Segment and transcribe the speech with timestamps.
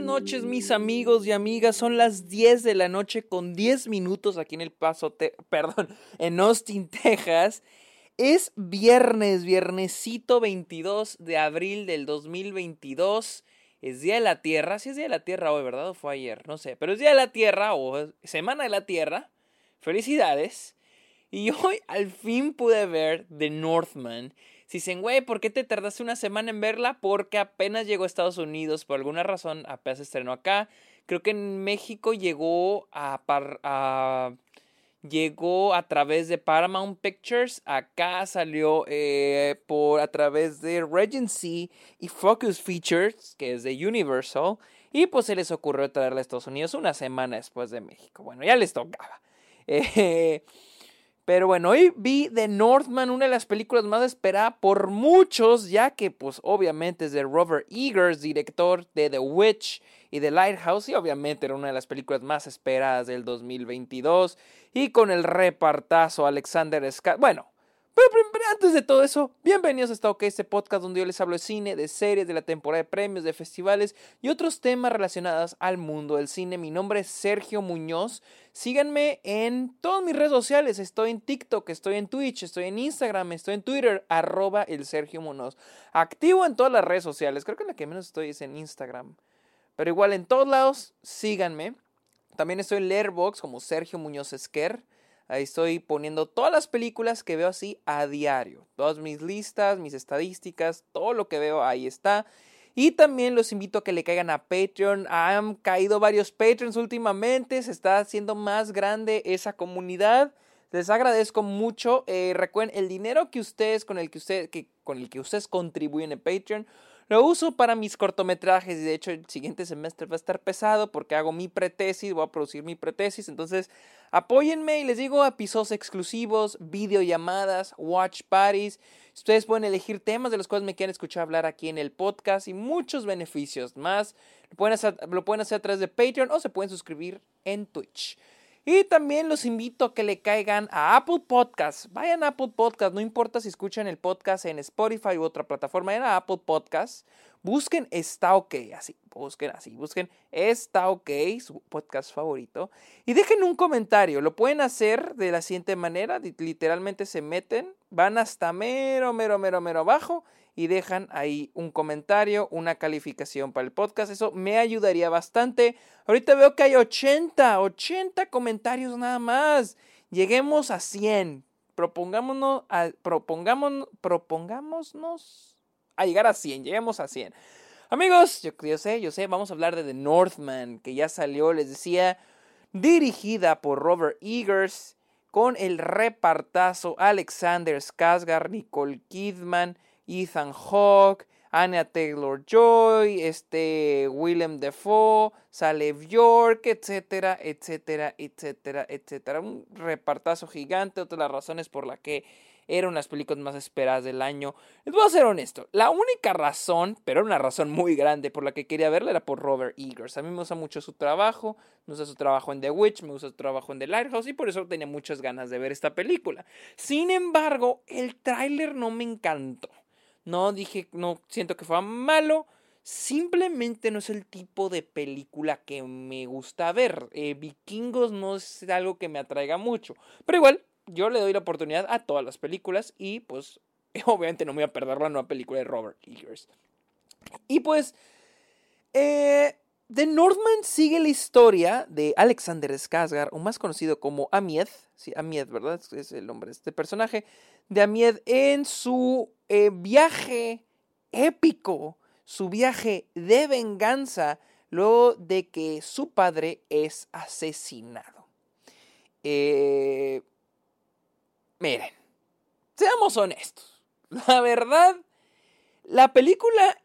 [0.00, 1.76] buenas noches mis amigos y amigas.
[1.76, 5.14] Son las 10 de la noche con 10 minutos aquí en El Paso,
[5.50, 7.62] perdón, en Austin, Texas.
[8.16, 13.44] Es viernes, viernesito 22 de abril del 2022.
[13.82, 14.78] Es Día de la Tierra.
[14.78, 15.90] Sí es Día de la Tierra hoy, ¿verdad?
[15.90, 16.48] ¿O fue ayer?
[16.48, 16.76] No sé.
[16.76, 19.30] Pero es Día de la Tierra o Semana de la Tierra.
[19.80, 20.76] Felicidades.
[21.30, 24.32] Y hoy al fin pude ver The Northman.
[24.70, 26.98] Si dicen, güey, ¿por qué te tardaste una semana en verla?
[27.00, 30.68] Porque apenas llegó a Estados Unidos, por alguna razón apenas se estrenó acá.
[31.06, 33.20] Creo que en México llegó a,
[33.64, 34.32] a
[35.02, 37.62] llegó a través de Paramount Pictures.
[37.64, 44.58] Acá salió eh, por a través de Regency y Focus Features, que es de Universal.
[44.92, 48.22] Y pues se les ocurrió traerla a Estados Unidos una semana después de México.
[48.22, 49.20] Bueno, ya les tocaba.
[49.72, 50.42] Eh,
[51.24, 55.90] pero bueno, hoy vi The Northman, una de las películas más esperadas por muchos, ya
[55.90, 60.94] que pues obviamente es de Robert Eggers, director de The Witch y The Lighthouse, y
[60.94, 64.38] obviamente era una de las películas más esperadas del 2022,
[64.72, 67.18] y con el repartazo Alexander Scott.
[67.18, 67.50] Bueno,
[68.12, 71.34] pero, antes de todo eso, bienvenidos a esta OK, este podcast donde yo les hablo
[71.34, 75.56] de cine, de series, de la temporada de premios, de festivales y otros temas relacionados
[75.58, 76.56] al mundo del cine.
[76.56, 78.22] Mi nombre es Sergio Muñoz.
[78.52, 80.78] Síganme en todas mis redes sociales.
[80.78, 85.20] Estoy en TikTok, estoy en Twitch, estoy en Instagram, estoy en Twitter, arroba el Sergio
[85.20, 85.56] Muñoz.
[85.92, 87.44] Activo en todas las redes sociales.
[87.44, 89.16] Creo que la que menos estoy es en Instagram.
[89.76, 91.74] Pero igual en todos lados, síganme.
[92.36, 94.82] También estoy en Letterboxd como Sergio Muñoz Esquer.
[95.30, 98.66] Ahí estoy poniendo todas las películas que veo así a diario.
[98.74, 102.26] Todas mis listas, mis estadísticas, todo lo que veo ahí está.
[102.74, 105.06] Y también los invito a que le caigan a Patreon.
[105.08, 107.62] Han caído varios Patreons últimamente.
[107.62, 110.34] Se está haciendo más grande esa comunidad.
[110.72, 112.02] Les agradezco mucho.
[112.08, 115.46] Eh, recuerden, el dinero que ustedes, con el que, ustedes, que, con el que ustedes
[115.46, 116.66] contribuyen en Patreon,
[117.10, 120.92] lo uso para mis cortometrajes y de hecho el siguiente semestre va a estar pesado
[120.92, 123.28] porque hago mi pretesis, voy a producir mi pretesis.
[123.28, 123.68] Entonces
[124.12, 128.78] apóyenme y les digo episodios exclusivos, videollamadas, watch parties.
[129.12, 132.46] Ustedes pueden elegir temas de los cuales me quieren escuchar hablar aquí en el podcast
[132.46, 134.14] y muchos beneficios más.
[134.48, 137.66] Lo pueden hacer, lo pueden hacer a través de Patreon o se pueden suscribir en
[137.66, 138.18] Twitch.
[138.64, 141.86] Y también los invito a que le caigan a Apple Podcast.
[141.92, 145.92] Vayan a Apple Podcast, no importa si escuchan el podcast en Spotify u otra plataforma,
[145.92, 147.06] vayan a Apple Podcast.
[147.42, 151.08] Busquen Está OK, así, busquen así, busquen Está OK,
[151.40, 152.70] su podcast favorito.
[153.06, 158.18] Y dejen un comentario, lo pueden hacer de la siguiente manera, literalmente se meten, van
[158.18, 160.22] hasta mero, mero, mero, mero abajo
[160.60, 164.12] y dejan ahí un comentario, una calificación para el podcast.
[164.12, 165.74] Eso me ayudaría bastante.
[166.04, 169.78] Ahorita veo que hay 80, 80 comentarios nada más.
[170.10, 171.44] Lleguemos a 100.
[171.74, 175.56] Propongámonos, a, propongámonos, propongámonos
[175.96, 176.64] a llegar a 100.
[176.64, 177.32] Lleguemos a 100.
[177.88, 181.54] Amigos, yo, yo sé, yo sé, vamos a hablar de The Northman, que ya salió,
[181.54, 182.18] les decía,
[182.74, 184.98] dirigida por Robert Eggers,
[185.30, 189.78] con el repartazo Alexander Skarsgård, Nicole Kidman,
[190.10, 199.40] Ethan Hawke, Anya Taylor Joy, este Willem Dafoe, Sale Bjork, etcétera, etcétera, etcétera, etcétera.
[199.40, 202.24] Un repartazo gigante, otra de las razones por la que
[202.66, 204.54] eran las películas más esperadas del año.
[204.84, 208.52] Les voy a ser honesto, la única razón, pero una razón muy grande por la
[208.52, 210.16] que quería verla era por Robert Eggers.
[210.16, 211.56] A mí me gusta mucho su trabajo,
[211.86, 214.32] me gusta su trabajo en The Witch, me gusta su trabajo en The Lighthouse y
[214.32, 216.44] por eso tenía muchas ganas de ver esta película.
[216.76, 219.68] Sin embargo, el tráiler no me encantó.
[220.24, 222.46] No dije, no siento que fue malo.
[222.82, 227.08] Simplemente no es el tipo de película que me gusta ver.
[227.12, 229.94] Eh, Vikingos no es algo que me atraiga mucho.
[230.24, 233.60] Pero igual, yo le doy la oportunidad a todas las películas y pues
[234.06, 236.48] obviamente no me voy a perder la nueva película de Robert Eggers.
[237.48, 237.94] Y pues,
[238.92, 239.56] eh,
[239.92, 245.48] The Northman sigue la historia de Alexander Skarsgård, o más conocido como Amied, sí, Amied,
[245.48, 245.80] ¿verdad?
[245.92, 247.24] Es el nombre de este personaje,
[247.70, 250.64] de Amied en su eh, viaje
[251.12, 254.38] épico, su viaje de venganza,
[254.70, 258.26] luego de que su padre es asesinado.
[259.22, 260.22] Eh,
[261.58, 261.90] miren,
[262.76, 263.80] seamos honestos.
[264.26, 264.96] La verdad,
[265.84, 266.76] la película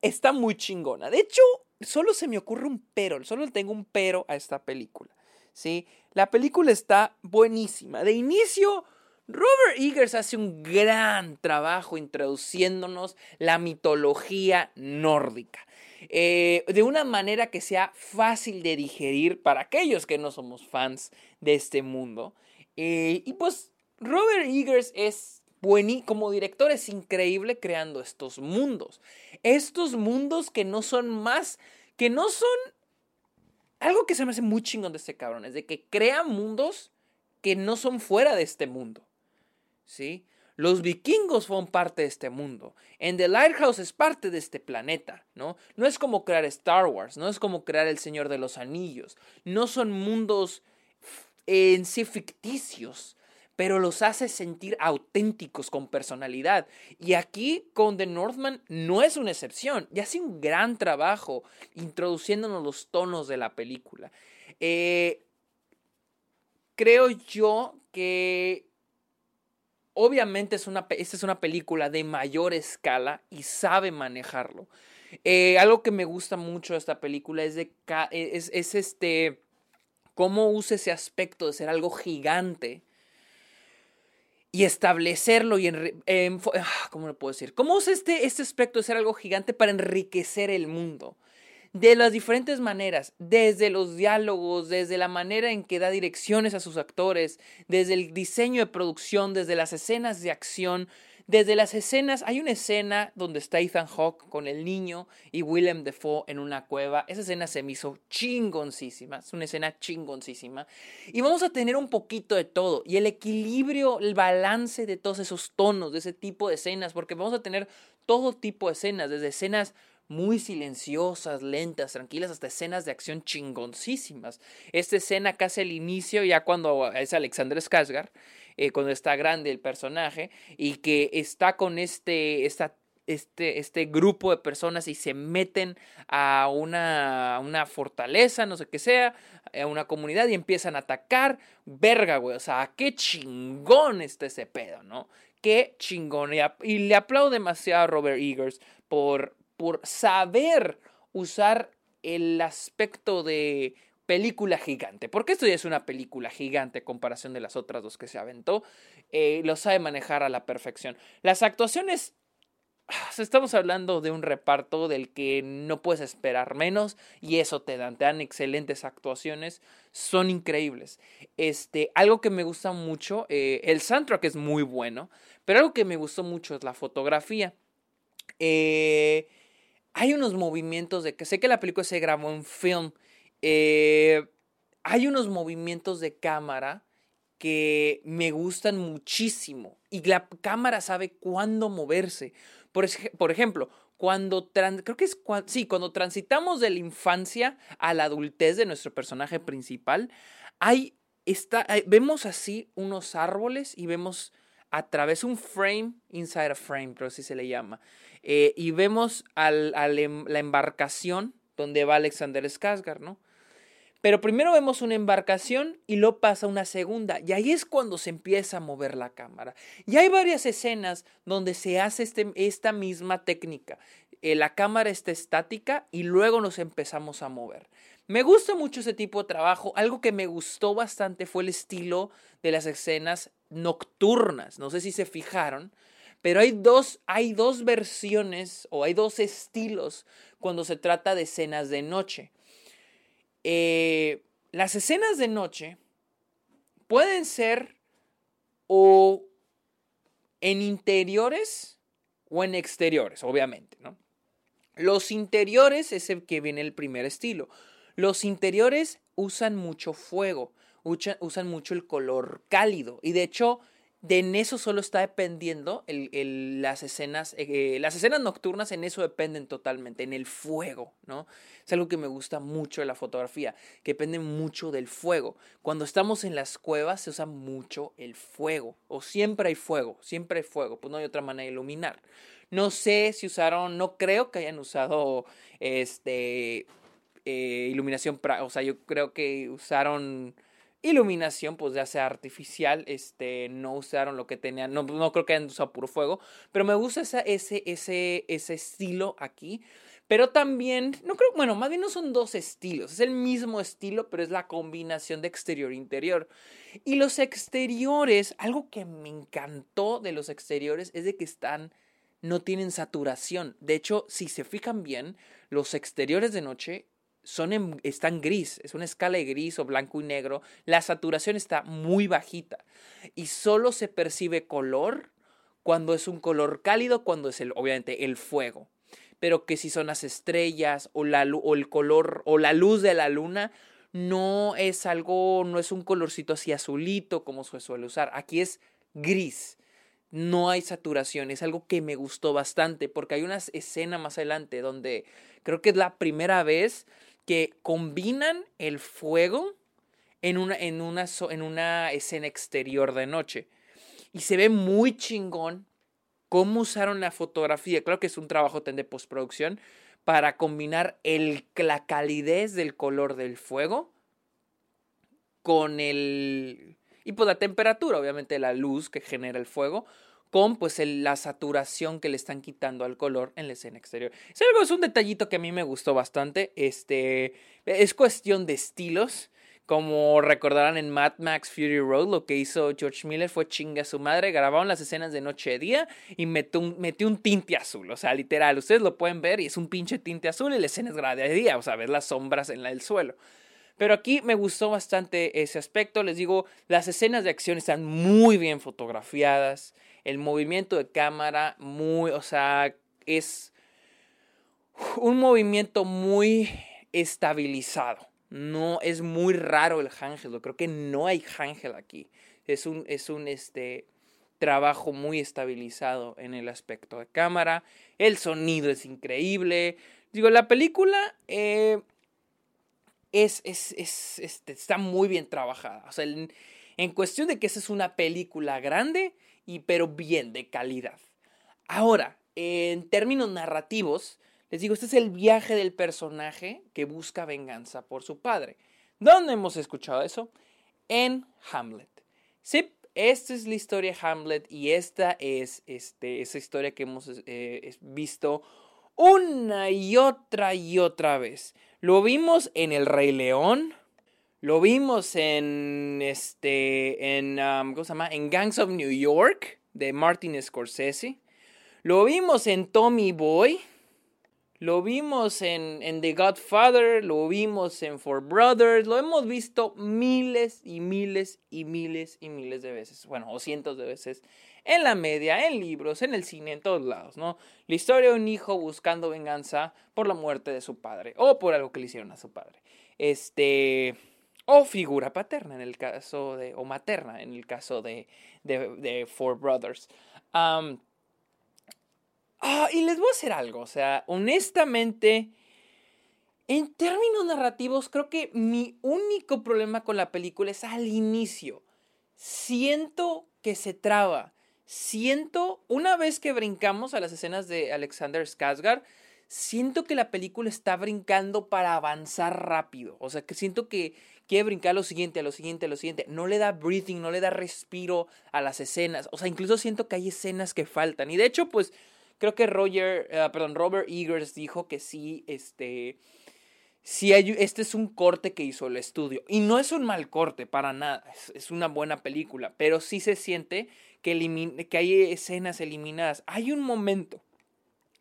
[0.00, 1.10] está muy chingona.
[1.10, 1.42] De hecho,
[1.82, 5.14] solo se me ocurre un pero, solo tengo un pero a esta película.
[5.52, 5.86] ¿sí?
[6.14, 8.02] La película está buenísima.
[8.02, 8.84] De inicio
[9.32, 15.60] Robert Eggers hace un gran trabajo introduciéndonos la mitología nórdica.
[16.08, 21.12] Eh, de una manera que sea fácil de digerir para aquellos que no somos fans
[21.40, 22.34] de este mundo.
[22.76, 29.00] Eh, y pues Robert Eggers es buenísimo, como director es increíble creando estos mundos.
[29.42, 31.58] Estos mundos que no son más
[31.96, 32.48] que no son
[33.78, 36.90] algo que se me hace muy chingón de este cabrón, es de que crea mundos
[37.42, 39.02] que no son fuera de este mundo.
[39.90, 40.24] ¿Sí?
[40.54, 42.76] Los vikingos fueron parte de este mundo.
[43.00, 45.56] En The Lighthouse es parte de este planeta, ¿no?
[45.74, 49.16] No es como crear Star Wars, no es como crear El Señor de los Anillos.
[49.44, 50.62] No son mundos
[51.46, 53.16] en sí ficticios,
[53.56, 56.68] pero los hace sentir auténticos con personalidad.
[57.00, 61.42] Y aquí con The Northman no es una excepción, y hace un gran trabajo
[61.74, 64.12] introduciéndonos los tonos de la película.
[64.60, 65.26] Eh,
[66.76, 68.69] creo yo que
[69.94, 74.68] Obviamente es una, esta es una película de mayor escala y sabe manejarlo.
[75.24, 77.72] Eh, algo que me gusta mucho de esta película es, de,
[78.10, 79.42] es, es este,
[80.14, 82.82] cómo usa ese aspecto de ser algo gigante
[84.52, 87.54] y establecerlo y ah, ¿cómo lo puedo decir?
[87.54, 91.16] ¿Cómo usa este, este aspecto de ser algo gigante para enriquecer el mundo?
[91.72, 96.60] De las diferentes maneras, desde los diálogos, desde la manera en que da direcciones a
[96.60, 97.38] sus actores,
[97.68, 100.88] desde el diseño de producción, desde las escenas de acción,
[101.30, 105.84] desde las escenas, hay una escena donde está Ethan Hawke con el niño y Willem
[105.84, 107.04] Dafoe en una cueva.
[107.06, 110.66] Esa escena se me hizo chingoncísima, es una escena chingoncísima.
[111.06, 115.20] Y vamos a tener un poquito de todo y el equilibrio, el balance de todos
[115.20, 117.68] esos tonos, de ese tipo de escenas, porque vamos a tener
[118.06, 119.72] todo tipo de escenas, desde escenas
[120.10, 124.40] muy silenciosas, lentas, tranquilas, hasta escenas de acción chingoncísimas.
[124.72, 128.10] Esta escena casi al inicio, ya cuando es Alexander Skarsgård,
[128.56, 132.74] eh, cuando está grande el personaje y que está con este, esta
[133.06, 135.76] este, este, grupo de personas y se meten
[136.08, 139.14] a una, una, fortaleza, no sé qué sea,
[139.58, 141.38] a una comunidad y empiezan a atacar.
[141.64, 142.36] Verga, güey.
[142.36, 145.08] O sea, qué chingón está ese pedo, ¿no?
[145.40, 146.32] Qué chingón.
[146.62, 150.78] Y, le aplaudo demasiado a Robert Eagers por, por saber
[151.12, 151.70] usar
[152.02, 153.74] el aspecto de
[154.06, 157.98] película gigante, porque esto ya es una película gigante en comparación de las otras dos
[157.98, 158.62] que se aventó,
[159.12, 160.96] eh, lo sabe manejar a la perfección.
[161.20, 162.14] Las actuaciones,
[162.88, 167.76] ah, estamos hablando de un reparto del que no puedes esperar menos y eso te
[167.76, 169.60] dan, te dan excelentes actuaciones,
[169.92, 170.98] son increíbles.
[171.36, 175.10] Este, algo que me gusta mucho, eh, el soundtrack es muy bueno,
[175.44, 177.52] pero algo que me gustó mucho es la fotografía.
[178.38, 179.28] Eh,
[179.92, 182.92] hay unos movimientos de que sé que la película se grabó en film.
[183.42, 184.26] Eh,
[184.82, 186.84] hay unos movimientos de cámara
[187.38, 192.34] que me gustan muchísimo y la cámara sabe cuándo moverse.
[192.72, 198.04] Por, por ejemplo, cuando creo que es sí, cuando transitamos de la infancia a la
[198.04, 200.10] adultez de nuestro personaje principal,
[200.58, 200.96] hay
[201.26, 204.32] está vemos así unos árboles y vemos
[204.70, 207.80] a través un frame inside a frame, pero así se le llama.
[208.22, 213.18] Eh, y vemos al, em, la embarcación donde va Alexander Skarsgård, ¿no?
[214.00, 217.20] Pero primero vemos una embarcación y luego pasa una segunda.
[217.20, 219.54] Y ahí es cuando se empieza a mover la cámara.
[219.84, 223.78] Y hay varias escenas donde se hace este, esta misma técnica.
[224.22, 227.68] Eh, la cámara está estática y luego nos empezamos a mover.
[228.06, 229.72] Me gusta mucho ese tipo de trabajo.
[229.76, 232.10] Algo que me gustó bastante fue el estilo
[232.42, 234.58] de las escenas nocturnas.
[234.58, 235.72] No sé si se fijaron,
[236.22, 240.06] pero hay dos, hay dos versiones o hay dos estilos
[240.38, 242.32] cuando se trata de escenas de noche.
[243.44, 245.78] Eh, las escenas de noche
[246.86, 247.76] pueden ser
[248.66, 249.24] o
[250.40, 251.78] en interiores
[252.28, 253.96] o en exteriores, obviamente, ¿no?
[254.76, 257.48] Los interiores es el que viene el primer estilo.
[257.96, 263.60] Los interiores usan mucho fuego, usan mucho el color cálido y de hecho
[264.02, 269.02] de en eso solo está dependiendo el, las escenas, eh, las escenas nocturnas en eso
[269.02, 271.26] dependen totalmente, en el fuego, ¿no?
[271.66, 275.36] Es algo que me gusta mucho de la fotografía, que depende mucho del fuego.
[275.60, 280.38] Cuando estamos en las cuevas se usa mucho el fuego, o siempre hay fuego, siempre
[280.38, 282.00] hay fuego, pues no hay otra manera de iluminar.
[282.50, 285.26] No sé si usaron, no creo que hayan usado
[285.60, 286.66] este
[287.26, 290.34] eh, iluminación, o sea, yo creo que usaron
[290.82, 295.34] iluminación, pues ya sea artificial, este, no usaron lo que tenían, no, no creo que
[295.34, 296.20] hayan usado puro fuego,
[296.52, 297.22] pero me gusta ese,
[297.66, 299.62] ese, ese, estilo aquí.
[300.08, 304.10] Pero también, no creo, bueno, más bien no son dos estilos, es el mismo estilo,
[304.10, 306.28] pero es la combinación de exterior e interior.
[306.84, 311.72] Y los exteriores, algo que me encantó de los exteriores es de que están,
[312.22, 313.56] no tienen saturación.
[313.60, 315.16] De hecho, si se fijan bien,
[315.48, 316.86] los exteriores de noche
[317.22, 321.62] son están gris, es una escala de gris o blanco y negro, la saturación está
[321.62, 322.64] muy bajita
[323.14, 325.10] y solo se percibe color
[325.62, 328.68] cuando es un color cálido, cuando es el, obviamente el fuego.
[329.18, 332.94] pero que si son las estrellas o, la, o el color o la luz de
[332.94, 333.52] la luna,
[333.92, 338.10] no es algo, no es un colorcito así azulito como se suele usar.
[338.14, 338.60] Aquí es
[338.94, 339.58] gris.
[340.10, 344.60] No hay saturación, es algo que me gustó bastante porque hay una escena más adelante
[344.60, 345.04] donde
[345.44, 346.86] creo que es la primera vez
[347.26, 349.54] que combinan el fuego
[350.22, 353.48] en una, en una, en una escena exterior de noche.
[354.12, 355.66] Y se ve muy chingón
[356.28, 357.82] cómo usaron la fotografía.
[357.84, 359.60] Creo que es un trabajo de postproducción
[360.04, 363.92] para combinar el, la calidez del color del fuego
[365.42, 366.76] con el...
[367.04, 369.86] Y pues la temperatura, obviamente la luz que genera el fuego,
[370.30, 374.12] con pues la saturación que le están quitando al color en la escena exterior.
[374.32, 376.52] Es algo, es un detallito que a mí me gustó bastante.
[376.56, 377.34] Este,
[377.66, 379.30] es cuestión de estilos.
[379.66, 383.84] Como recordarán en Mad Max Fury Road, lo que hizo George Miller fue chinga a
[383.84, 387.88] su madre, grabaron las escenas de noche y día y metió un, un tinte azul,
[387.88, 390.66] o sea, literal, ustedes lo pueden ver y es un pinche tinte azul y la
[390.66, 393.14] escena es de día, o sea, ver las sombras en el suelo.
[393.76, 398.38] Pero aquí me gustó bastante ese aspecto, les digo, las escenas de acción están muy
[398.38, 399.72] bien fotografiadas,
[400.04, 402.74] el movimiento de cámara muy, o sea,
[403.06, 403.52] es
[404.96, 406.50] un movimiento muy
[406.92, 412.08] estabilizado no es muy raro el Ángel, creo que no hay Ángel aquí.
[412.46, 413.86] Es un, es un este,
[414.38, 417.64] trabajo muy estabilizado en el aspecto de cámara.
[417.98, 419.76] El sonido es increíble.
[420.12, 421.80] Digo, la película eh,
[423.12, 425.84] es, es, es este, está muy bien trabajada.
[425.88, 429.12] O sea, en, cuestión de que esa es una película grande,
[429.58, 430.98] pero bien de calidad.
[431.68, 434.18] Ahora, en términos narrativos,
[434.50, 438.56] les digo, este es el viaje del personaje que busca venganza por su padre.
[438.98, 440.30] ¿Dónde hemos escuchado eso?
[440.88, 441.88] En Hamlet.
[442.42, 447.08] Sí, esta es la historia de Hamlet y esta es este, esa historia que hemos
[447.26, 448.42] eh, visto
[448.96, 451.54] una y otra y otra vez.
[451.80, 453.74] Lo vimos en El Rey León,
[454.40, 458.08] lo vimos en este en um, ¿cómo se llama?
[458.08, 461.18] En Gangs of New York de Martin Scorsese.
[461.82, 463.60] Lo vimos en Tommy Boy.
[464.58, 470.60] Lo vimos en, en, The Godfather, lo vimos en Four Brothers, lo hemos visto miles
[470.62, 474.22] y miles y miles y miles de veces, bueno, o cientos de veces,
[474.66, 477.38] en la media, en libros, en el cine, en todos lados, ¿no?
[477.68, 481.54] La historia de un hijo buscando venganza por la muerte de su padre o por
[481.54, 482.60] algo que le hicieron a su padre.
[482.98, 483.96] Este,
[484.52, 488.08] o figura paterna en el caso de, o materna en el caso de,
[488.42, 489.88] de, de Four Brothers.
[490.32, 490.60] Ah,
[492.72, 495.30] y les voy a hacer algo, o sea, honestamente,
[496.48, 501.62] en términos narrativos, creo que mi único problema con la película es al inicio.
[502.16, 504.32] Siento que se traba.
[504.64, 508.82] Siento, una vez que brincamos a las escenas de Alexander Skarsgård,
[509.30, 512.96] siento que la película está brincando para avanzar rápido.
[512.98, 513.94] O sea, que siento que
[514.26, 516.04] quiere brincar a lo siguiente, a lo siguiente, a lo siguiente.
[516.08, 519.08] No le da breathing, no le da respiro a las escenas.
[519.12, 521.10] O sea, incluso siento que hay escenas que faltan.
[521.10, 521.72] Y de hecho, pues
[522.20, 525.96] Creo que Roger, uh, perdón, Robert Eagers dijo que sí, este,
[526.82, 529.22] sí hay, este es un corte que hizo el estudio.
[529.26, 531.02] Y no es un mal corte, para nada,
[531.34, 533.68] es, una buena película, pero sí se siente
[534.02, 536.22] que, que hay escenas eliminadas.
[536.26, 537.22] Hay un momento,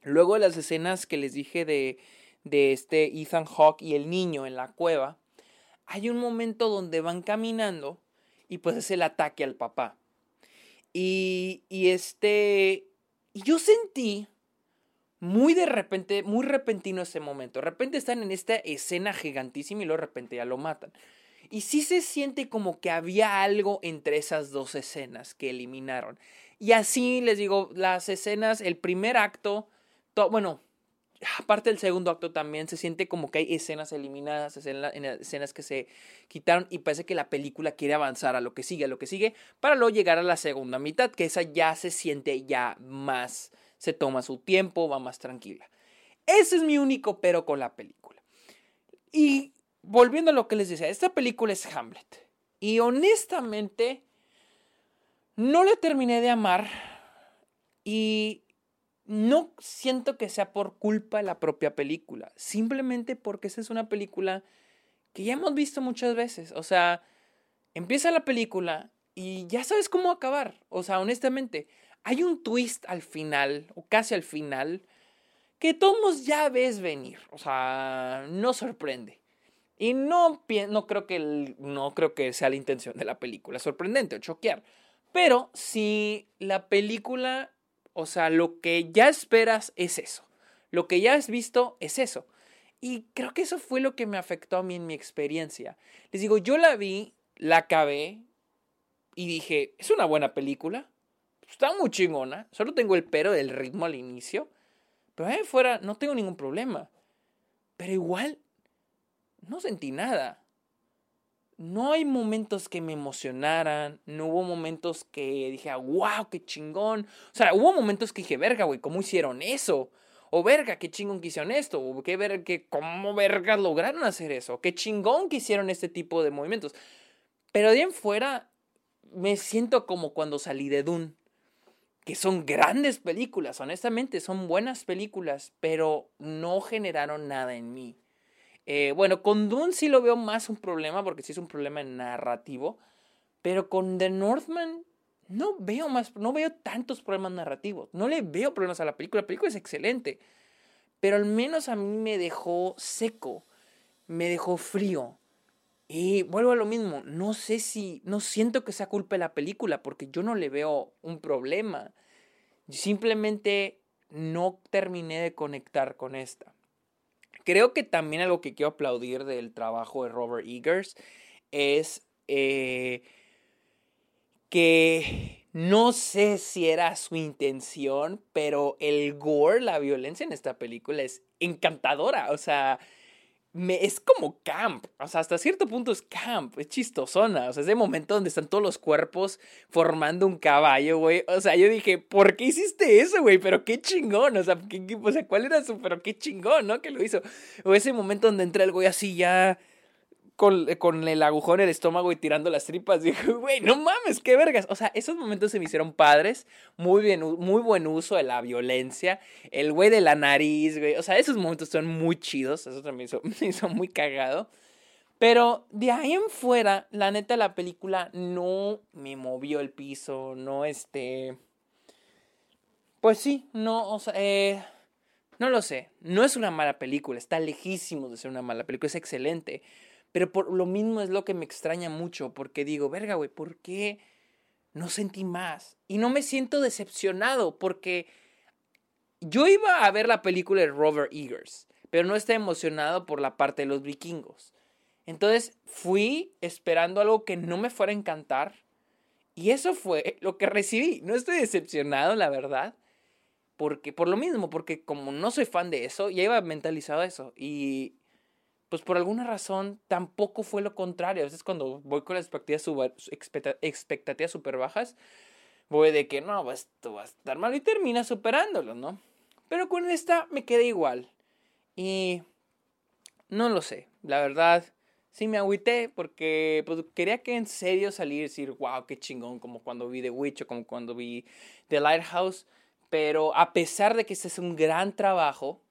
[0.01, 1.98] luego de las escenas que les dije de,
[2.44, 5.18] de este Ethan Hawke y el niño en la cueva,
[5.86, 8.00] hay un momento donde van caminando
[8.48, 9.96] y pues es el ataque al papá.
[10.94, 12.86] Y, y este,
[13.34, 14.27] y yo sentí
[15.20, 17.60] muy de repente, muy repentino ese momento.
[17.60, 20.91] De repente están en esta escena gigantísima y luego de repente ya lo matan.
[21.50, 26.20] Y sí se siente como que había algo entre esas dos escenas que eliminaron.
[26.60, 29.68] Y así les digo, las escenas, el primer acto,
[30.15, 30.61] bueno,
[31.37, 35.87] aparte del segundo acto también se siente como que hay escenas eliminadas, escenas que se
[36.27, 39.07] quitaron y parece que la película quiere avanzar a lo que sigue, a lo que
[39.07, 43.51] sigue, para luego llegar a la segunda mitad, que esa ya se siente ya más,
[43.77, 45.69] se toma su tiempo, va más tranquila.
[46.25, 48.21] Ese es mi único pero con la película.
[49.11, 52.27] Y volviendo a lo que les decía, esta película es Hamlet.
[52.59, 54.03] Y honestamente,
[55.35, 56.69] no le terminé de amar.
[57.83, 58.43] Y
[59.09, 63.89] no siento que sea por culpa de la propia película, simplemente porque esa es una
[63.89, 64.43] película
[65.13, 66.51] que ya hemos visto muchas veces.
[66.51, 67.01] O sea,
[67.73, 70.59] empieza la película y ya sabes cómo acabar.
[70.69, 71.67] O sea, honestamente,
[72.03, 74.83] hay un twist al final, o casi al final,
[75.57, 77.17] que todos ya ves venir.
[77.31, 79.19] O sea, no sorprende.
[79.75, 84.17] Y no, no, creo que no creo que sea la intención de la película, sorprendente
[84.17, 84.61] o choquear.
[85.11, 87.51] Pero si la película
[88.00, 90.24] o sea, lo que ya esperas es eso.
[90.72, 92.25] Lo que ya has visto es eso.
[92.79, 95.77] Y creo que eso fue lo que me afectó a mí en mi experiencia.
[96.12, 98.22] Les digo, yo la vi, la acabé
[99.15, 100.89] y dije, es una buena película.
[101.50, 102.48] Está muy chingona.
[102.51, 104.50] Solo tengo el pero del ritmo al inicio.
[105.15, 106.89] Pero ahí fuera no tengo ningún problema.
[107.75, 108.39] Pero igual
[109.46, 110.41] no sentí nada.
[111.59, 117.01] No hay momentos que me emocionaran, no hubo momentos que dije, wow, qué chingón.
[117.01, 119.91] O sea, hubo momentos que dije, verga, güey, ¿cómo hicieron eso?
[120.29, 121.81] O verga, qué chingón que hicieron esto.
[121.81, 124.61] O qué verga, que, cómo vergas lograron hacer eso.
[124.61, 126.73] Qué chingón que hicieron este tipo de movimientos.
[127.51, 128.49] Pero de en fuera,
[129.11, 131.11] me siento como cuando salí de Dune.
[132.05, 137.97] Que son grandes películas, honestamente, son buenas películas, pero no generaron nada en mí.
[138.71, 141.81] Eh, bueno, con Dune sí lo veo más un problema, porque sí es un problema
[141.81, 142.77] narrativo.
[143.41, 144.83] Pero con The Northman
[145.27, 147.89] no veo más, no veo tantos problemas narrativos.
[147.93, 149.23] No le veo problemas a la película.
[149.23, 150.19] La película es excelente.
[150.99, 153.43] Pero al menos a mí me dejó seco.
[154.05, 155.17] Me dejó frío.
[155.88, 157.01] Y vuelvo a lo mismo.
[157.05, 158.03] No sé si.
[158.05, 159.81] No siento que sea culpa de la película.
[159.81, 161.91] Porque yo no le veo un problema.
[162.69, 163.79] Simplemente
[164.11, 166.53] no terminé de conectar con esta.
[167.50, 170.96] Creo que también algo que quiero aplaudir del trabajo de Robert Eagers
[171.50, 173.01] es eh,
[174.50, 181.01] que no sé si era su intención, pero el gore, la violencia en esta película
[181.01, 182.29] es encantadora.
[182.29, 182.77] O sea,
[183.51, 184.86] me, es como camp.
[185.00, 186.58] O sea, hasta cierto punto es camp.
[186.60, 187.50] Es chistosona.
[187.50, 189.39] O sea, ese momento donde están todos los cuerpos
[189.70, 191.24] formando un caballo, güey.
[191.27, 193.38] O sea, yo dije, ¿por qué hiciste eso, güey?
[193.39, 194.38] Pero qué chingón.
[194.38, 194.60] O sea,
[195.01, 195.79] o sea, ¿cuál era su.
[195.79, 196.82] Pero qué chingón, ¿no?
[196.82, 197.22] Que lo hizo.
[197.63, 199.58] O ese momento donde entra el güey así ya
[200.39, 203.03] con, con, el agujón en el estómago y tirando las tripas.
[203.03, 204.67] Dije, güey, no mames, qué vergas.
[204.69, 206.48] O sea, esos momentos se me hicieron padres.
[206.77, 209.19] Muy bien, muy buen uso de la violencia.
[209.51, 210.96] El güey de la nariz, güey.
[210.96, 212.65] O sea, esos momentos son muy chidos.
[212.67, 214.50] Eso también hizo, me hizo muy cagado.
[215.18, 220.35] Pero de ahí en fuera, la neta, la película no me movió el piso.
[220.37, 221.37] No, este.
[223.01, 224.63] Pues sí, no, o sea, eh,
[225.37, 225.90] no lo sé.
[226.00, 227.20] No es una mala película.
[227.20, 228.87] Está lejísimo de ser una mala película.
[228.87, 229.63] Es excelente.
[230.11, 233.57] Pero por lo mismo es lo que me extraña mucho, porque digo, verga, güey, ¿por
[233.57, 234.00] qué
[234.74, 235.77] no sentí más?
[235.87, 238.07] Y no me siento decepcionado, porque
[239.22, 243.37] yo iba a ver la película de Robert Eagers, pero no estaba emocionado por la
[243.37, 244.53] parte de los vikingos.
[245.05, 248.55] Entonces fui esperando algo que no me fuera a encantar,
[249.39, 251.00] y eso fue lo que recibí.
[251.01, 252.75] No estoy decepcionado, la verdad.
[253.55, 257.31] Porque, por lo mismo, porque como no soy fan de eso, ya iba mentalizado eso.
[257.37, 257.93] Y
[258.70, 261.24] pues por alguna razón tampoco fue lo contrario.
[261.24, 262.29] A veces cuando voy con las
[263.62, 264.96] expectativas súper bajas,
[265.70, 269.00] voy de que no, pues, esto va a estar mal y termina superándolo, ¿no?
[269.48, 271.12] Pero con esta me quedé igual.
[271.75, 272.22] Y
[273.29, 274.66] no lo sé, la verdad.
[275.12, 279.40] Sí me agüité porque pues, quería que en serio salir y decir, wow, qué chingón,
[279.40, 281.25] como cuando vi The Witch o como cuando vi
[281.68, 282.46] The Lighthouse.
[282.90, 285.62] Pero a pesar de que este es un gran trabajo,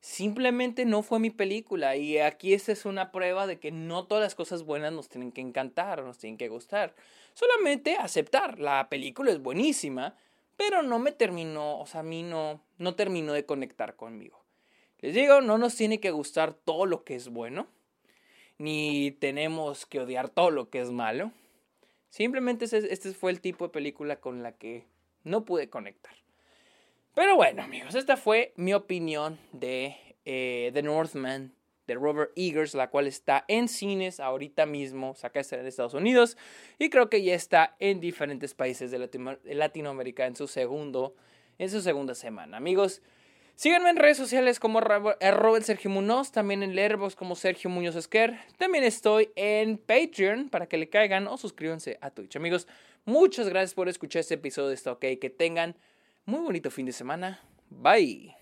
[0.00, 4.22] simplemente no fue mi película y aquí esta es una prueba de que no todas
[4.22, 6.94] las cosas buenas nos tienen que encantar, nos tienen que gustar.
[7.34, 10.16] Solamente aceptar, la película es buenísima,
[10.56, 14.42] pero no me terminó, o sea, a mí no, no terminó de conectar conmigo.
[15.00, 17.66] Les digo, no nos tiene que gustar todo lo que es bueno,
[18.58, 21.32] ni tenemos que odiar todo lo que es malo.
[22.08, 24.86] Simplemente este fue el tipo de película con la que
[25.24, 26.14] no pude conectar.
[27.16, 31.50] Pero bueno, amigos, esta fue mi opinión de eh, The Northman
[31.86, 36.36] de Robert Eagers, la cual está en cines ahorita mismo, saca está en Estados Unidos
[36.78, 38.98] y creo que ya está en diferentes países de,
[39.44, 41.16] Latinoamérica en su segundo,
[41.56, 42.58] en su segunda semana.
[42.58, 43.00] Amigos,
[43.54, 48.38] síganme en redes sociales como Robert Sergio Munoz, también en Letterboxd como Sergio Muñoz Esquer.
[48.58, 52.36] También estoy en Patreon para que le caigan o suscríbanse a Twitch.
[52.36, 52.68] Amigos,
[53.06, 55.76] muchas gracias por escuchar este episodio de esto, ok, que tengan
[56.26, 57.40] muy bonito fin de semana.
[57.70, 58.35] Bye.